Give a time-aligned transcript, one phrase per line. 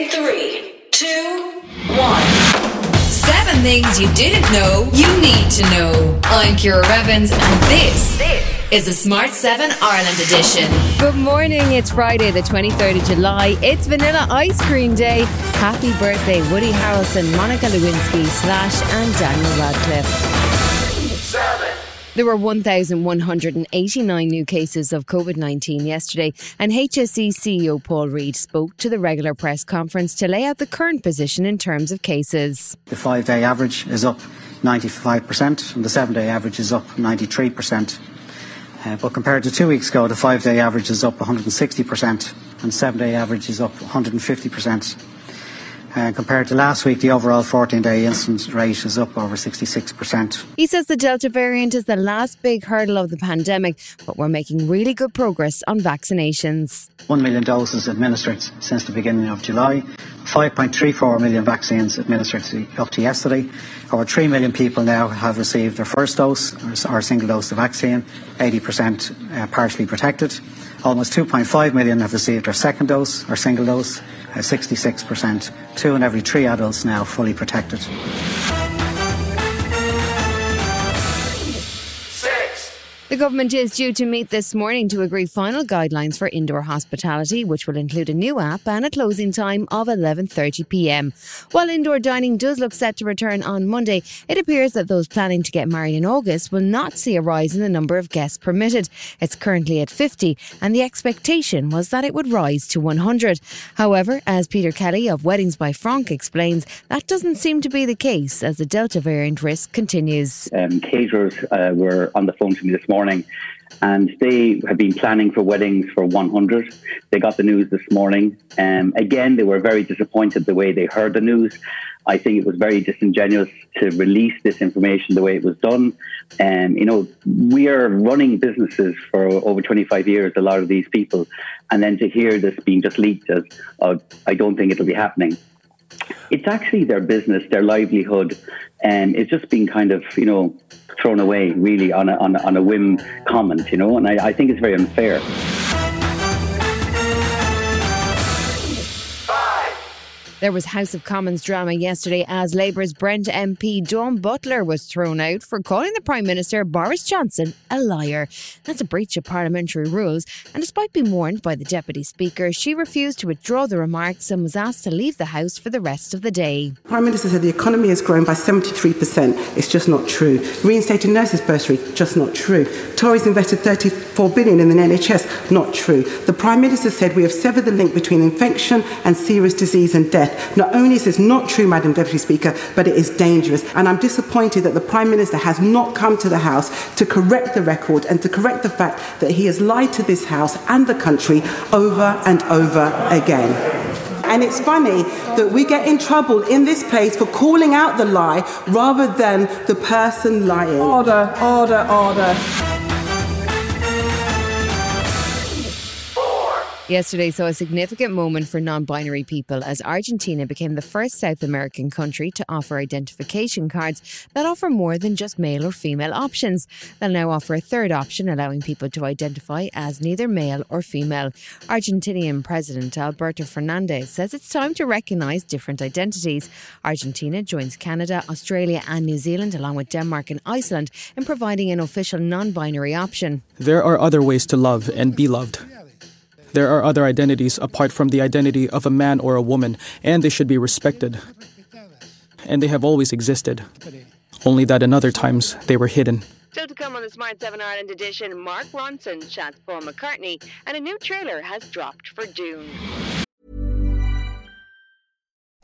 [0.00, 2.22] In three, two, one.
[3.04, 6.18] Seven things you didn't know you need to know.
[6.24, 8.18] I'm Ciara Revins, and this
[8.72, 10.72] is the Smart 7 Ireland edition.
[10.98, 11.72] Good morning.
[11.72, 13.58] It's Friday, the 23rd of July.
[13.60, 15.24] It's Vanilla Ice Cream Day.
[15.60, 20.49] Happy birthday, Woody Harrelson, Monica Lewinsky, Slash, and Daniel Radcliffe.
[22.16, 28.76] There were 1,189 new cases of COVID 19 yesterday, and HSE CEO Paul Reid spoke
[28.78, 32.76] to the regular press conference to lay out the current position in terms of cases.
[32.86, 34.18] The five day average is up
[34.62, 38.00] 95%, and the seven day average is up 93%.
[38.84, 42.74] Uh, but compared to two weeks ago, the five day average is up 160%, and
[42.74, 45.09] seven day average is up 150%.
[45.96, 50.44] Uh, compared to last week, the overall 14 day incidence rate is up over 66%.
[50.56, 53.76] He says the Delta variant is the last big hurdle of the pandemic,
[54.06, 56.90] but we're making really good progress on vaccinations.
[57.08, 59.82] 1 million doses administered since the beginning of July,
[60.26, 62.44] 5.34 million vaccines administered
[62.78, 63.48] up to yesterday.
[63.90, 68.02] Over 3 million people now have received their first dose or single dose of vaccine,
[68.38, 70.38] 80% uh, partially protected.
[70.84, 74.00] Almost 2.5 million have received their second dose or single dose,
[74.34, 75.50] 66%.
[75.76, 77.80] Two in every three adults now fully protected.
[83.10, 87.42] The government is due to meet this morning to agree final guidelines for indoor hospitality,
[87.42, 91.12] which will include a new app and a closing time of 11:30 p.m.
[91.50, 95.42] While indoor dining does look set to return on Monday, it appears that those planning
[95.42, 98.38] to get married in August will not see a rise in the number of guests
[98.38, 98.88] permitted.
[99.20, 103.40] It's currently at 50, and the expectation was that it would rise to 100.
[103.74, 107.96] However, as Peter Kelly of Weddings by Franc explains, that doesn't seem to be the
[107.96, 110.48] case as the Delta variant risk continues.
[110.52, 113.24] Um, caterers uh, were on the phone to me this morning morning.
[113.80, 116.74] And they have been planning for weddings for 100.
[117.10, 118.36] They got the news this morning.
[118.58, 121.52] Um, again, they were very disappointed the way they heard the news.
[122.04, 123.48] I think it was very disingenuous
[123.78, 125.84] to release this information the way it was done.
[126.38, 127.00] And, um, you know,
[127.56, 131.26] we are running businesses for over 25 years, a lot of these people.
[131.70, 133.44] And then to hear this being just leaked as,
[133.80, 135.38] uh, I don't think it'll be happening.
[136.30, 138.38] It's actually their business, their livelihood,
[138.82, 140.56] and it's just being kind of, you know,
[141.00, 144.28] thrown away really on a, on a, on a whim comment, you know, and I,
[144.28, 145.20] I think it's very unfair.
[150.40, 155.20] There was House of Commons drama yesterday as Labour's Brent MP Dawn Butler was thrown
[155.20, 158.26] out for calling the Prime Minister Boris Johnson a liar.
[158.64, 160.24] That's a breach of parliamentary rules,
[160.54, 164.42] and despite being warned by the Deputy Speaker, she refused to withdraw the remarks and
[164.42, 166.72] was asked to leave the House for the rest of the day.
[166.84, 169.58] Prime Minister said the economy has grown by 73%.
[169.58, 170.38] It's just not true.
[170.64, 172.64] Reinstated nurses bursary, just not true.
[172.96, 176.02] Tories invested 34 billion in the NHS, not true.
[176.24, 180.10] The Prime Minister said we have severed the link between infection and serious disease and
[180.10, 180.29] death.
[180.56, 183.64] Not only is this not true, Madam Deputy Speaker, but it is dangerous.
[183.74, 187.54] And I'm disappointed that the Prime Minister has not come to the House to correct
[187.54, 190.86] the record and to correct the fact that he has lied to this House and
[190.86, 191.42] the country
[191.72, 193.80] over and over again.
[194.30, 198.04] And it's funny that we get in trouble in this place for calling out the
[198.04, 200.78] lie rather than the person lying.
[200.78, 202.59] Order, order, order.
[206.90, 211.40] Yesterday saw a significant moment for non binary people as Argentina became the first South
[211.44, 216.66] American country to offer identification cards that offer more than just male or female options.
[216.98, 221.30] They'll now offer a third option, allowing people to identify as neither male or female.
[221.68, 226.50] Argentinian President Alberto Fernandez says it's time to recognise different identities.
[226.84, 231.78] Argentina joins Canada, Australia, and New Zealand, along with Denmark and Iceland, in providing an
[231.78, 233.42] official non binary option.
[233.60, 235.69] There are other ways to love and be loved.
[236.52, 240.22] There are other identities apart from the identity of a man or a woman, and
[240.22, 241.20] they should be respected.
[242.46, 243.62] And they have always existed.
[244.44, 246.22] Only that in other times they were hidden.
[246.52, 250.76] Still to come on the Smart 7 Ireland edition, Mark Ronson chats Paul McCartney, and
[250.76, 252.68] a new trailer has dropped for Dune.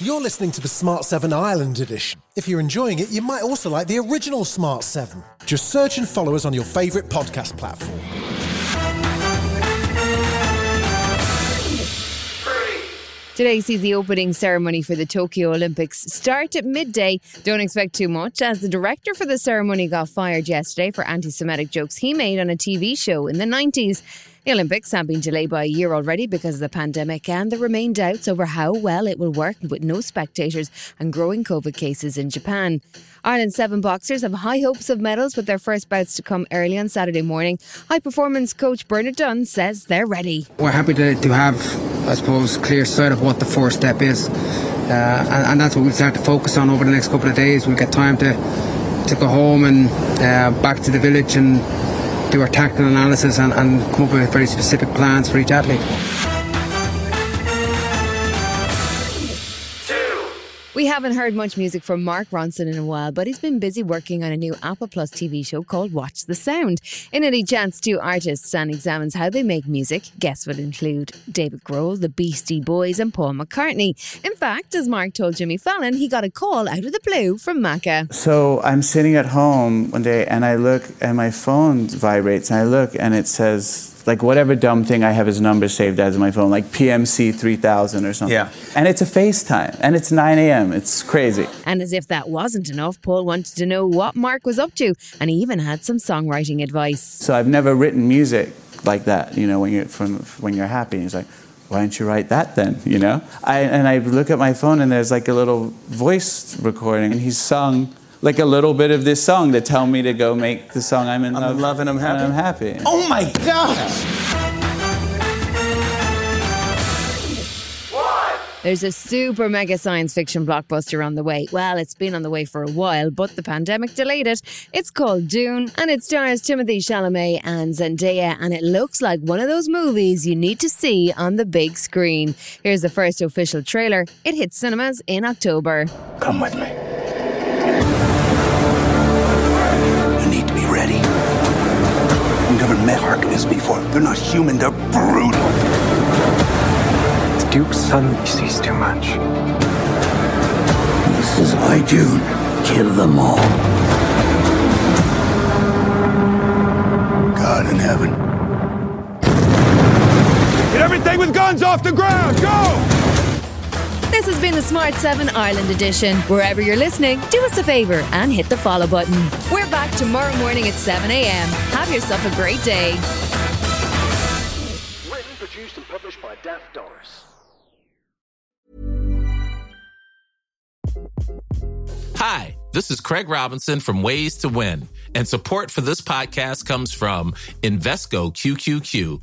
[0.00, 2.22] You're listening to the Smart 7 Ireland edition.
[2.36, 5.24] If you're enjoying it, you might also like the original Smart 7.
[5.44, 7.98] Just search and follow us on your favourite podcast platform.
[13.34, 17.20] Today sees the opening ceremony for the Tokyo Olympics start at midday.
[17.42, 21.30] Don't expect too much, as the director for the ceremony got fired yesterday for anti
[21.30, 24.02] Semitic jokes he made on a TV show in the 90s.
[24.48, 27.58] The Olympics have been delayed by a year already because of the pandemic, and there
[27.58, 32.16] remain doubts over how well it will work with no spectators and growing COVID cases
[32.16, 32.80] in Japan.
[33.22, 36.78] Ireland's seven boxers have high hopes of medals with their first bouts to come early
[36.78, 37.58] on Saturday morning.
[37.90, 40.46] High performance coach Bernard Dunne says they're ready.
[40.58, 41.56] We're happy to, to have,
[42.08, 45.82] I suppose, clear sight of what the first step is, uh, and, and that's what
[45.82, 47.66] we'll start to focus on over the next couple of days.
[47.66, 48.32] We'll get time to
[49.08, 49.88] to go home and
[50.22, 51.60] uh, back to the village and
[52.30, 56.37] do our tactical analysis and, and come up with very specific plans for each athlete.
[60.78, 63.82] We haven't heard much music from Mark Ronson in a while, but he's been busy
[63.82, 66.80] working on a new Apple Plus TV show called Watch the Sound.
[67.10, 70.04] In it, he two artists and examines how they make music.
[70.20, 73.96] Guests would include David Grohl, the Beastie Boys, and Paul McCartney.
[74.24, 77.38] In fact, as Mark told Jimmy Fallon, he got a call out of the blue
[77.38, 78.14] from Macca.
[78.14, 82.60] So I'm sitting at home one day and I look and my phone vibrates and
[82.60, 86.16] I look and it says like whatever dumb thing I have his number saved as
[86.16, 88.32] my phone, like PMC 3000 or something.
[88.32, 88.50] Yeah.
[88.74, 90.72] And it's a FaceTime and it's 9 a.m.
[90.72, 91.46] It's crazy.
[91.66, 94.94] And as if that wasn't enough, Paul wanted to know what Mark was up to,
[95.20, 97.02] and he even had some songwriting advice.
[97.02, 101.00] So I've never written music like that, you know, when you're, from, when you're happy.
[101.00, 101.26] He's like,
[101.68, 103.20] why don't you write that then, you know?
[103.44, 107.20] I, and I look at my phone and there's like a little voice recording and
[107.20, 110.72] he's sung like a little bit of this song to tell me to go make
[110.72, 112.24] the song I'm in I'm love, in love and I'm happy.
[112.24, 112.76] I'm happy.
[112.84, 114.28] Oh my gosh!
[118.64, 121.46] There's a super mega science fiction blockbuster on the way.
[121.52, 124.42] Well, it's been on the way for a while, but the pandemic delayed it.
[124.72, 129.38] It's called Dune, and it stars Timothée Chalamet and Zendaya, and it looks like one
[129.38, 132.34] of those movies you need to see on the big screen.
[132.62, 134.04] Here's the first official trailer.
[134.24, 135.86] It hits cinemas in October.
[136.20, 136.77] Come with me.
[142.58, 143.78] You've never met Harkonnens before.
[143.92, 145.30] They're not human, they're brutal.
[147.38, 149.10] The Duke's son sees too much.
[151.16, 152.18] This is I, June.
[152.66, 153.36] Kill them all.
[157.36, 158.10] God in heaven.
[160.72, 162.40] Get everything with guns off the ground!
[162.40, 163.07] Go!
[164.18, 166.16] This has been the Smart 7 Ireland edition.
[166.22, 169.14] Wherever you're listening, do us a favour and hit the follow button.
[169.48, 171.48] We're back tomorrow morning at 7 a.m.
[171.70, 172.94] Have yourself a great day.
[175.08, 177.22] Written, produced, and published by Daft Doris.
[182.16, 186.92] Hi, this is Craig Robinson from Ways to Win, and support for this podcast comes
[186.92, 189.22] from Invesco QQQ,